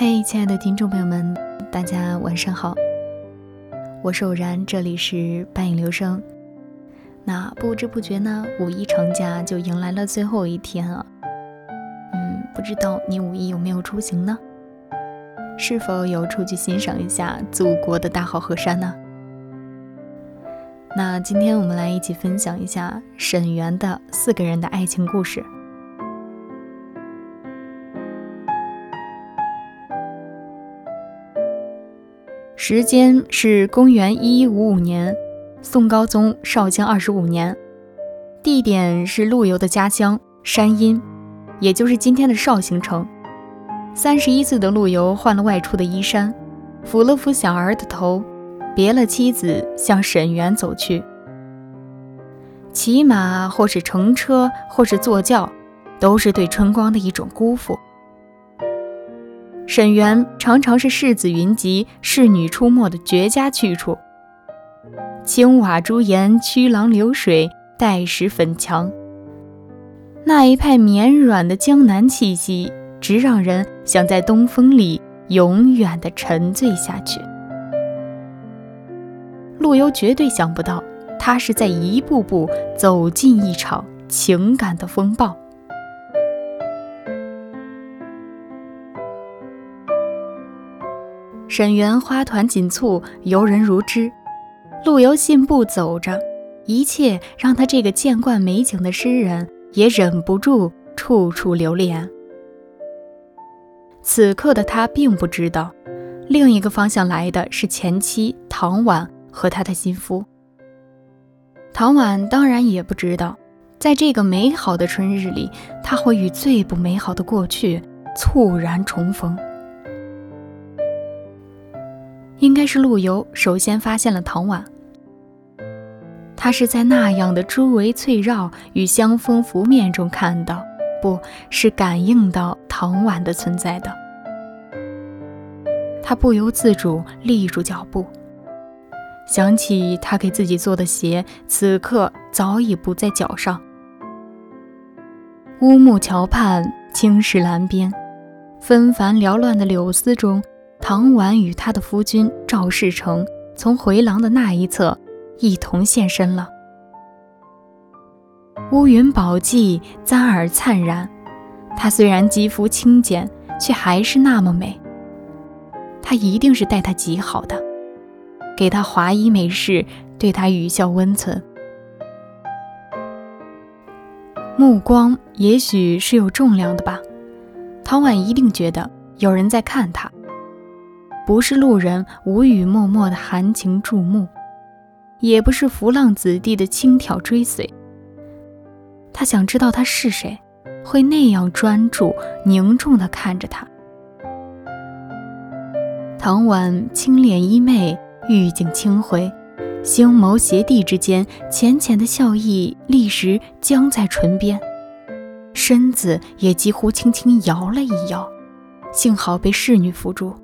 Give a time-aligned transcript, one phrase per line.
[0.00, 1.36] 嘿，亲爱的听众朋友们，
[1.72, 2.72] 大家晚上好，
[4.00, 6.22] 我是偶然，这里是半影流声。
[7.24, 11.04] 那不知不觉呢，五一长假就迎来了最后一天啊。
[12.12, 14.38] 嗯，不知道你五一有没有出行呢？
[15.58, 18.94] 是否有出去欣赏一下祖国的大好河山呢？
[20.96, 25.44] 那今天我们来一起分享一下沈园的四个人的爱情故事。
[32.70, 35.16] 时间是公元一一五五年，
[35.62, 37.56] 宋高宗绍兴二十五年。
[38.42, 41.00] 地点是陆游的家乡山阴，
[41.60, 43.08] 也就是今天的绍兴城。
[43.94, 46.34] 三十一岁的陆游换了外出的衣衫，
[46.84, 48.22] 抚了抚小儿的头，
[48.76, 51.02] 别了妻子，向沈园走去。
[52.74, 55.50] 骑马或是乘车或是坐轿，
[55.98, 57.78] 都是对春光的一种辜负。
[59.68, 63.98] 沈园常常是世子云集、侍女出没的绝佳去处。
[65.24, 68.90] 青瓦朱檐、曲廊流水、黛石粉墙，
[70.24, 77.20] 那一派绵软的江南气息，直让人想在东风里永远的沉醉下去。
[79.58, 80.82] 陆游绝对想不到，
[81.18, 85.36] 他是在一步步走进一场情感的风暴。
[91.48, 94.12] 沈园花团锦簇，游人如织。
[94.84, 96.20] 陆游信步走着，
[96.66, 102.08] 一切让他这个见惯美景的诗人也忍不住处处留恋。
[104.02, 105.72] 此刻的他并不知道，
[106.28, 110.24] 另一个方向来的是前妻唐婉和他的新夫。
[111.72, 113.36] 唐婉当然也不知道，
[113.78, 115.50] 在这个美好的春日里，
[115.82, 117.82] 他会与最不美好的过去
[118.14, 119.36] 猝然重逢。
[122.38, 124.64] 应该是陆游首先发现了唐婉，
[126.36, 130.64] 他是在那样的珠围翠绕与香风拂面中看到，
[131.02, 131.18] 不
[131.50, 133.92] 是感应到唐婉的存在的。
[136.02, 138.06] 他不由自主立住脚步，
[139.26, 143.60] 想起他给自己做的鞋，此刻早已不在脚上。
[145.60, 147.92] 乌木桥畔，青石栏边，
[148.60, 150.40] 纷繁缭乱的柳丝中。
[150.88, 153.22] 唐婉与他的夫君赵世成
[153.54, 154.98] 从回廊的那一侧
[155.38, 156.48] 一同现身了。
[158.72, 161.06] 乌云宝髻，簪耳灿然。
[161.76, 164.80] 她虽然肌肤清简，却还是那么美。
[166.00, 167.62] 他一定是待她极好的，
[168.56, 169.84] 给她华衣美饰，
[170.18, 171.44] 对她语笑温存。
[174.56, 176.98] 目光也许是有重量的吧。
[177.84, 180.10] 唐婉一定觉得有人在看她。
[181.28, 184.26] 不是路人无语默默的含情注目，
[185.20, 187.68] 也不是浮浪子弟的轻佻追随。
[189.12, 190.38] 他想知道他是谁，
[190.82, 192.14] 会那样专注
[192.46, 193.68] 凝重的看着他。
[196.18, 197.98] 唐婉清脸衣媚，
[198.30, 199.30] 玉颈轻回，
[199.84, 204.58] 星眸斜地之间，浅浅的笑意立时僵在唇边，
[205.52, 208.26] 身子也几乎轻轻摇了一摇，
[208.92, 210.34] 幸好被侍女扶住。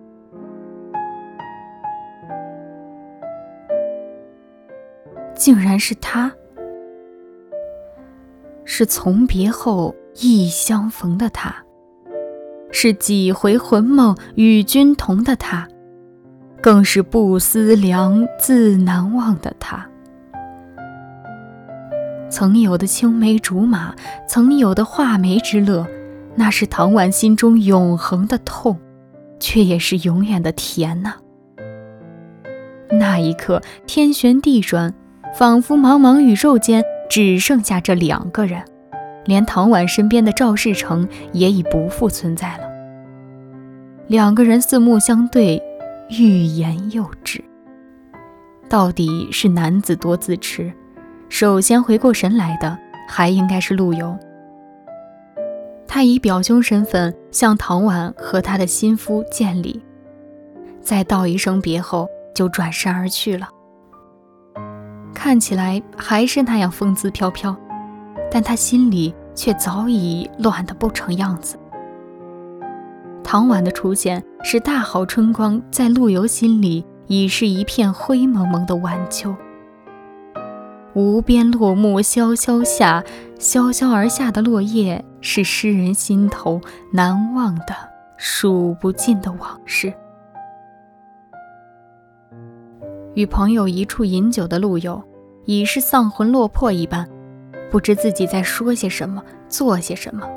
[5.34, 6.32] 竟然是他，
[8.64, 11.54] 是从别后忆相逢的他，
[12.70, 15.68] 是几回魂梦与君同的他，
[16.62, 19.88] 更是不思量，自难忘的他。
[22.30, 23.94] 曾有的青梅竹马，
[24.28, 25.86] 曾有的画眉之乐，
[26.34, 28.78] 那是唐婉心中永恒的痛，
[29.38, 31.14] 却也是永远的甜呐。
[32.90, 34.94] 那一刻，天旋地转。
[35.36, 38.62] 仿佛茫茫宇宙间只剩下这两个人，
[39.24, 42.62] 连唐婉身边的赵世成也已不复存在了。
[44.06, 45.60] 两个人四目相对，
[46.08, 47.42] 欲言又止。
[48.68, 50.72] 到底是男子多自持，
[51.28, 54.16] 首先回过神来的还应该是陆游。
[55.88, 59.82] 他以表兄身份向唐婉和他的心夫见礼，
[60.80, 63.48] 再道一声别后，就转身而去了。
[65.14, 67.56] 看起来还是那样风姿飘飘，
[68.30, 71.56] 但他心里却早已乱得不成样子。
[73.22, 79.34] 唐婉的出现，使大好春光在陆游心里已是一片灰蒙蒙的晚秋。
[80.92, 83.02] 无边落木萧萧下，
[83.38, 86.60] 萧萧而下的落叶是诗人心头
[86.92, 87.74] 难忘的
[88.16, 89.92] 数不尽的往事。
[93.14, 95.02] 与朋友一处饮酒的陆游，
[95.44, 97.08] 已是丧魂落魄一般，
[97.70, 100.28] 不知自己在说些什么，做些什么，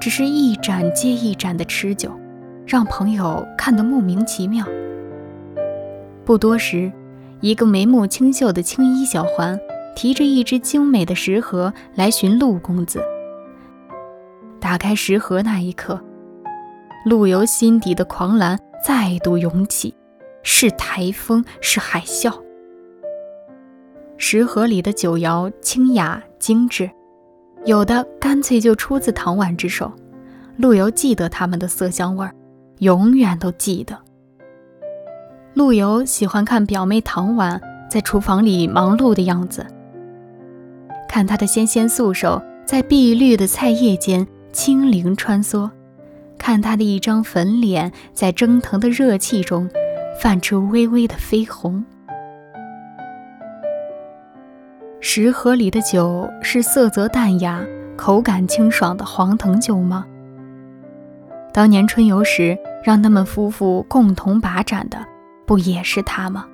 [0.00, 2.10] 只是一盏接一盏的吃酒，
[2.66, 4.64] 让朋友看得莫名其妙。
[6.24, 6.92] 不多时，
[7.40, 9.58] 一个眉目清秀的青衣小环，
[9.96, 13.02] 提着一只精美的食盒来寻陆公子。
[14.60, 16.00] 打开食盒那一刻，
[17.04, 19.92] 陆游心底的狂澜再度涌起。
[20.42, 22.32] 是台风，是海啸。
[24.16, 26.90] 食盒里的酒肴清雅精致，
[27.64, 29.92] 有的干脆就出自唐婉之手。
[30.56, 32.34] 陆游记得他们的色香味儿，
[32.78, 33.98] 永远都记得。
[35.54, 37.60] 陆游喜欢看表妹唐婉
[37.90, 39.66] 在厨房里忙碌的样子，
[41.08, 45.70] 看她的纤纤素手在碧绿的菜叶间轻灵穿梭，
[46.38, 49.68] 看她的一张粉脸在蒸腾的热气中。
[50.18, 51.84] 泛出微微的绯红。
[55.00, 57.64] 食盒里的酒是色泽淡雅、
[57.96, 60.06] 口感清爽的黄藤酒吗？
[61.52, 65.04] 当年春游时让他们夫妇共同把盏的，
[65.44, 66.46] 不也是他吗？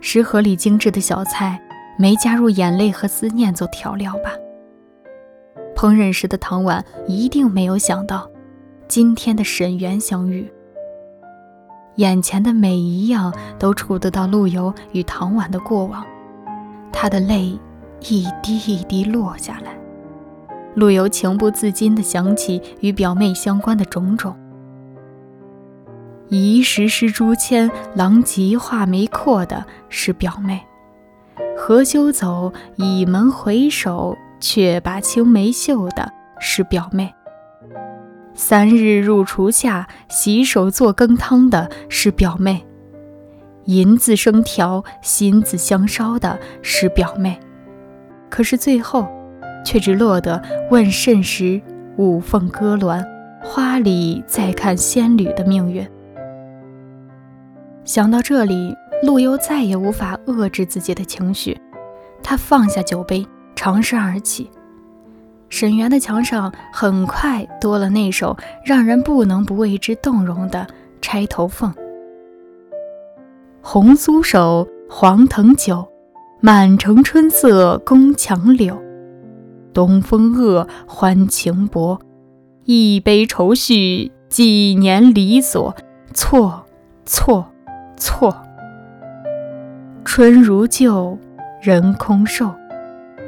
[0.00, 1.60] 食盒里精致的小菜，
[1.98, 4.30] 没加入眼泪和思念做调料吧？
[5.74, 8.30] 烹饪时的唐婉一定没有想到，
[8.86, 10.50] 今天的沈园相遇。
[11.96, 16.04] 眼前的每一样都触得到陆游与唐婉的过往，
[16.92, 17.58] 他的泪
[18.00, 19.78] 一滴一滴落下来。
[20.74, 24.34] 陆游情不自禁地想起与表妹相关的种种：
[26.28, 30.58] 疑时失朱签，狼藉画眉阔的是表妹；
[31.56, 37.14] 何休走，倚门回首，却把青梅嗅的是表妹。
[38.34, 42.64] 三日入厨下，洗手做羹汤的是表妹；
[43.66, 47.38] 银子生调，心子相烧的是表妹。
[48.28, 49.06] 可是最后，
[49.64, 51.60] 却只落得问甚时，
[51.96, 53.04] 五凤歌鸾，
[53.40, 55.88] 花里再看仙侣的命运。
[57.84, 61.56] 想到这里，陆游再也无法遏制自己的情绪，
[62.22, 64.50] 他放下酒杯，长身而起。
[65.48, 70.66] 沈园的墙上很快多了那首让人不能不为之动容的
[71.00, 71.70] 《钗头凤》：
[73.62, 75.86] 红酥手，黄藤酒，
[76.40, 78.82] 满城春色宫墙柳。
[79.72, 81.98] 东风恶，欢情薄，
[82.64, 85.74] 一杯愁绪，几年离索。
[86.12, 86.64] 错，
[87.04, 87.46] 错，
[87.96, 88.36] 错。
[90.04, 91.18] 春如旧，
[91.60, 92.52] 人空瘦。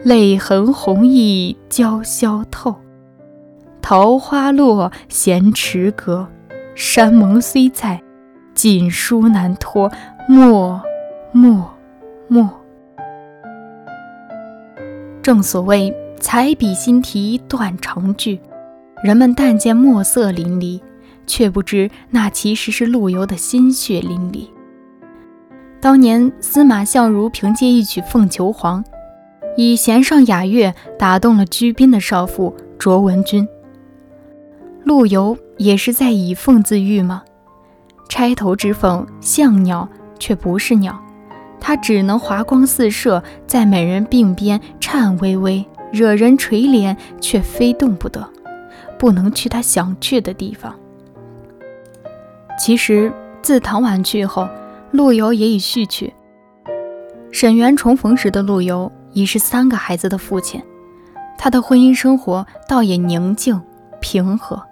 [0.05, 2.77] 泪痕红浥鲛绡透，
[3.83, 6.29] 桃花落闲池阁。
[6.75, 8.03] 山盟虽在，
[8.55, 9.91] 锦书难托。
[10.29, 10.81] 莫，
[11.33, 11.71] 莫，
[12.29, 12.49] 莫。
[15.23, 18.39] 正所谓彩笔新题断肠句，
[19.03, 20.81] 人们但见墨色淋漓，
[21.27, 24.47] 却不知那其实是陆游的心血淋漓。
[25.81, 28.85] 当年司马相如凭借一曲《凤求凰》。
[29.57, 33.49] 以弦上雅乐打动了居宾的少妇卓文君。
[34.85, 37.23] 陆游也是在以凤自喻吗？
[38.09, 41.03] 钗头之凤像鸟，却不是鸟，
[41.59, 48.29] 它只能华光四射，在美人鬓边颤巍巍，惹人垂怜，却非动不得，
[48.99, 50.73] 不能去他想去的地方。
[52.61, 54.49] 其实自唐婉去后，
[54.93, 56.13] 陆游也已续娶。
[57.33, 58.93] 沈园重逢时的陆游。
[59.17, 60.63] 已是三个孩子的父亲，
[61.39, 63.59] 他的婚姻生活倒也宁静
[63.99, 64.63] 平和。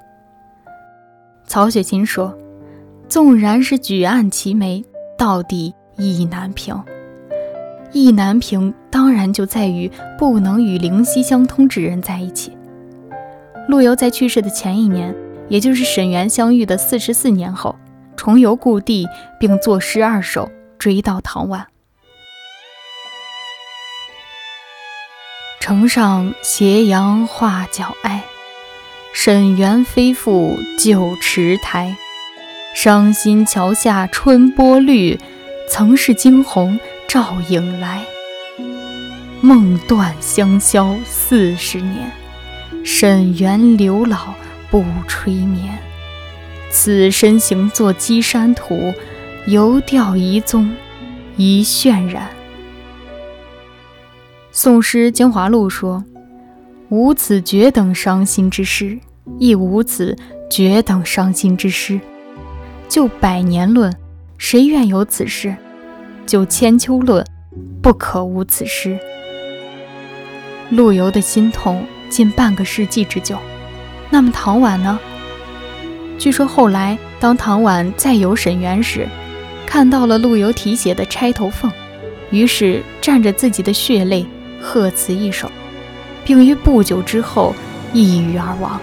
[1.46, 2.36] 曹雪芹说
[3.08, 4.84] ：“纵然是举案齐眉，
[5.16, 6.78] 到底意难平。
[7.92, 12.54] 意难平，当然就在于不能与灵犀相通之人在一起。”
[13.66, 15.16] 陆游在去世的前一年，
[15.48, 17.74] 也就是沈园相遇的四十四年后，
[18.14, 19.08] 重游故地，
[19.40, 20.46] 并作诗二首
[20.78, 21.66] 追悼唐婉。
[25.66, 28.22] 城上斜阳画角哀，
[29.14, 31.96] 沈园飞复旧池台。
[32.74, 35.18] 伤心桥下春波绿，
[35.70, 36.78] 曾是惊鸿
[37.08, 38.04] 照影来。
[39.40, 42.12] 梦断香消四十年，
[42.84, 44.34] 沈园柳老
[44.70, 45.78] 不吹眠。
[46.70, 48.92] 此身行作稽山土，
[49.46, 50.76] 犹吊遗踪
[51.38, 52.28] 一渲染。
[54.56, 56.04] 《宋诗精华录》说
[56.88, 58.96] ：“无此绝等伤心之诗，
[59.40, 60.16] 亦无此
[60.48, 62.00] 绝等伤心之诗。
[62.88, 63.92] 就百年论，
[64.38, 65.56] 谁愿有此事？
[66.24, 67.26] 就千秋论，
[67.82, 68.96] 不可无此诗。
[70.70, 73.36] 陆游的心痛近半个世纪之久，
[74.08, 75.00] 那么唐婉呢？
[76.16, 79.08] 据说后来，当唐婉再游沈园时，
[79.66, 81.68] 看到了陆游题写的《钗头凤》，
[82.30, 84.24] 于是蘸着自己的血泪
[84.64, 85.50] 贺词一首，
[86.24, 87.54] 并于不久之后
[87.92, 88.80] 抑郁而亡。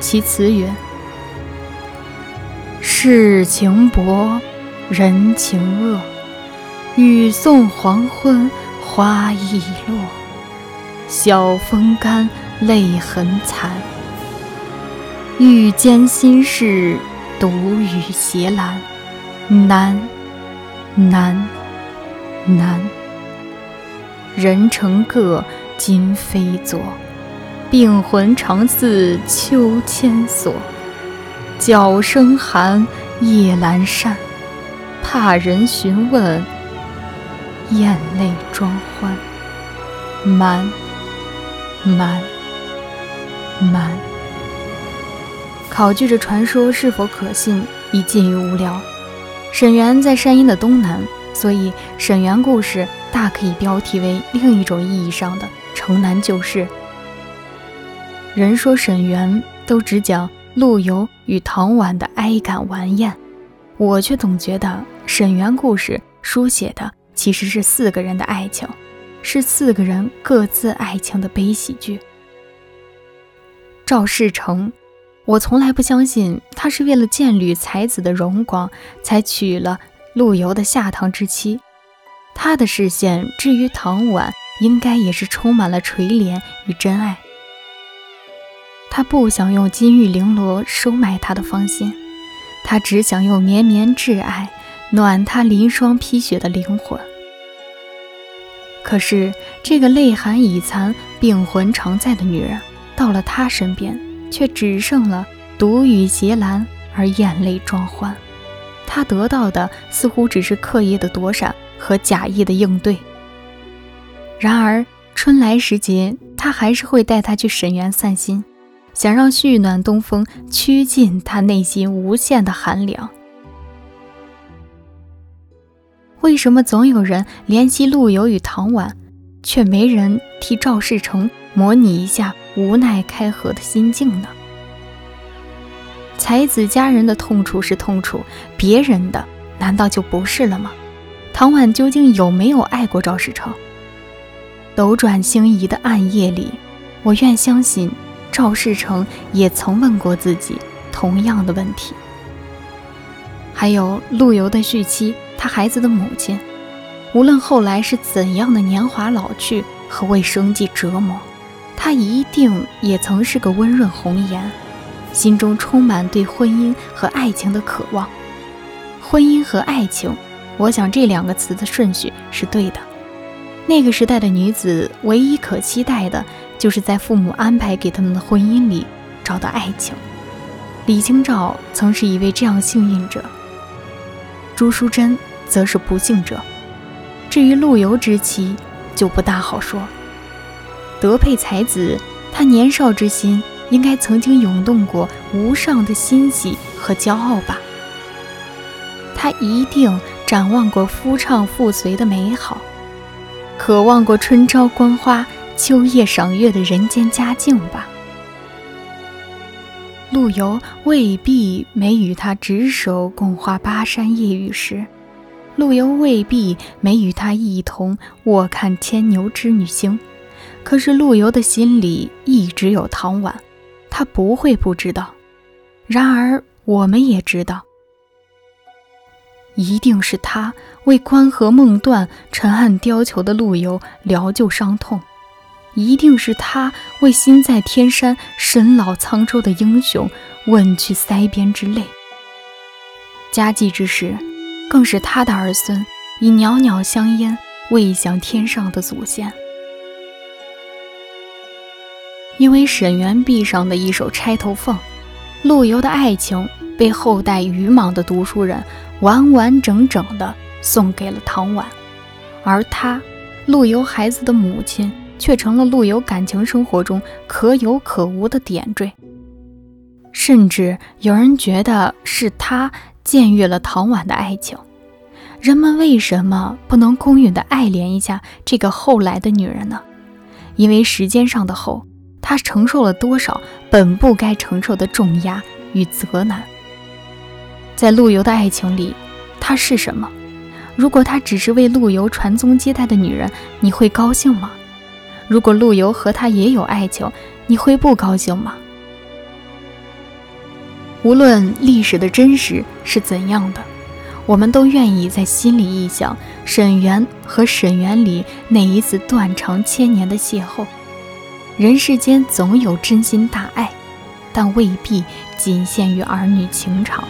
[0.00, 0.68] 其词云
[2.82, 4.40] ：“世情薄，
[4.90, 6.00] 人情恶，
[6.96, 8.50] 雨送黄昏
[8.84, 9.96] 花易落。
[11.06, 12.28] 晓风干，
[12.60, 13.70] 泪痕残。
[15.38, 16.96] 欲笺心事，
[17.38, 18.74] 独语斜阑。
[19.48, 20.00] 难，
[20.94, 21.48] 难，
[22.46, 22.80] 难。
[24.36, 25.44] 人成各，
[25.76, 26.80] 今非昨。
[27.70, 30.54] 病魂常似秋千索。
[31.58, 32.86] 角声寒，
[33.20, 34.16] 夜阑珊。
[35.02, 36.42] 怕人询问，
[37.70, 38.70] 咽泪装
[39.00, 39.14] 欢。
[40.24, 40.66] 蛮，
[41.84, 42.22] 蛮，
[43.60, 43.90] 蛮。
[45.68, 48.80] 考据这传说是否可信，已近于无聊。
[49.52, 51.00] 沈园在山阴的东南，
[51.34, 56.66] 所以沈园故事大可以标题为另一种意义上的城南旧事。
[58.34, 63.14] 人说沈园都只讲陆游与唐婉的哀感完艳，
[63.76, 68.66] 我却总觉得沈园故事书写的其实是四个人的爱情，
[69.22, 72.00] 是四个人各自爱情的悲喜剧。
[73.86, 74.72] 赵世成。
[75.24, 78.68] 我从来不相信他是为了见履才子的荣光
[79.04, 79.78] 才娶了
[80.14, 81.60] 陆游的下堂之妻。
[82.34, 87.18] 他的视线至于唐婉，应该也是充满了垂怜与真爱。
[88.90, 91.94] 他不想用金玉绫罗收买他的芳心，
[92.64, 94.50] 他只想用绵绵挚爱
[94.90, 97.00] 暖他凌霜披雪的灵魂。
[98.82, 102.60] 可是这个泪寒已残、病魂常在的女人，
[102.96, 103.98] 到了他身边。
[104.32, 105.26] 却只剩了
[105.58, 106.64] 独语斜阑
[106.96, 108.16] 而眼泪装欢，
[108.86, 112.96] 他得到的似乎只是刻意的躲闪和假意的应对。
[114.38, 114.86] 然而
[115.16, 118.44] 春来时节，他还是会带她去沈园散心，
[118.94, 123.10] 想让煦暖东风驱尽他内心无限的寒凉。
[126.20, 128.96] 为什么总有人怜惜陆游与唐婉，
[129.42, 132.32] 却没人替赵世成模拟一下？
[132.54, 134.28] 无奈开合的心境呢？
[136.18, 138.20] 才子佳人的痛楚是痛楚，
[138.56, 139.24] 别人的
[139.58, 140.70] 难道就不是了吗？
[141.32, 143.52] 唐婉究竟有没有爱过赵世成？
[144.74, 146.50] 斗转星移的暗夜里，
[147.02, 147.90] 我愿相信
[148.30, 150.56] 赵世成也曾问过自己
[150.92, 151.94] 同样的问题。
[153.54, 156.38] 还有陆游的续妻，他孩子的母亲，
[157.12, 161.18] 无论后来是怎样的年华老去和为生计折磨。
[161.76, 164.50] 他一定也曾是个温润红颜，
[165.12, 168.08] 心中充满对婚姻和爱情的渴望。
[169.00, 170.16] 婚姻和爱情，
[170.56, 172.80] 我想这两个词的顺序是对的。
[173.66, 176.24] 那个时代的女子唯一可期待的，
[176.58, 178.86] 就是在父母安排给他们的婚姻里
[179.22, 179.94] 找到爱情。
[180.86, 183.24] 李清照曾是一位这样幸运者，
[184.56, 185.16] 朱淑珍
[185.48, 186.40] 则是不幸者。
[187.30, 188.54] 至于陆游之妻，
[188.96, 189.80] 就不大好说。
[191.00, 191.96] 德配才子，
[192.32, 197.58] 他年少之心应该曾经涌动过无上的欣喜和骄傲吧？
[199.16, 199.98] 他一定
[200.32, 202.58] 展望过夫唱妇随的美好，
[203.58, 205.26] 渴望过春朝观花、
[205.58, 207.86] 秋夜赏月的人间佳境吧？
[210.10, 214.82] 陆游未必没与他执手共话巴山夜雨时，
[215.56, 219.98] 陆游未必没与他一同卧看牵牛织女星。
[220.64, 223.38] 可是陆游的心里一直有唐婉，
[223.90, 225.12] 他不会不知道。
[225.86, 227.62] 然而我们也知道，
[229.54, 230.54] 一定是他
[230.84, 235.00] 为关河梦断、沉暗貂裘的陆游疗救伤痛，
[235.74, 240.10] 一定是他为心在天山、身老沧州的英雄
[240.46, 241.84] 问去腮边之泪。
[243.30, 244.16] 佳绩之时，
[244.70, 245.84] 更是他的儿孙
[246.20, 247.36] 以袅袅香烟
[247.70, 249.32] 喂享天上的祖先。
[252.38, 254.74] 因为沈园壁上的一首《钗头凤》，
[255.42, 258.62] 陆游的爱情被后代愚莽的读书人
[259.02, 261.66] 完完整整的送给了唐婉，
[262.44, 263.02] 而他，
[263.46, 268.92] 陆游孩子的母亲，却成了陆游感情生活中可有可无的点缀。
[270.12, 272.70] 甚至有人觉得是他
[273.04, 274.56] 僭越了唐婉的爱情。
[275.40, 279.80] 人们为什么不能公允地爱怜一下这个后来的女人呢？
[280.54, 281.84] 因为时间上的后，
[282.20, 285.42] 她承受了多少本不该承受的重压
[285.72, 286.44] 与责难。
[287.74, 288.94] 在陆游的爱情里，
[289.40, 290.08] 她是什么？
[290.76, 294.50] 如果她只是为陆游传宗接代的女人，你会高兴吗？
[295.28, 297.10] 如果陆游和她也有爱情，
[297.46, 298.54] 你会不高兴吗？
[301.02, 303.60] 无论历史的真实是怎样的。
[304.24, 310.64] 我们都愿意在心里臆想沈园和沈园里那一次断肠千年的邂逅。
[311.58, 313.68] 人世间总有真心大爱，
[314.32, 315.02] 但未必
[315.36, 317.02] 仅限于儿女情长。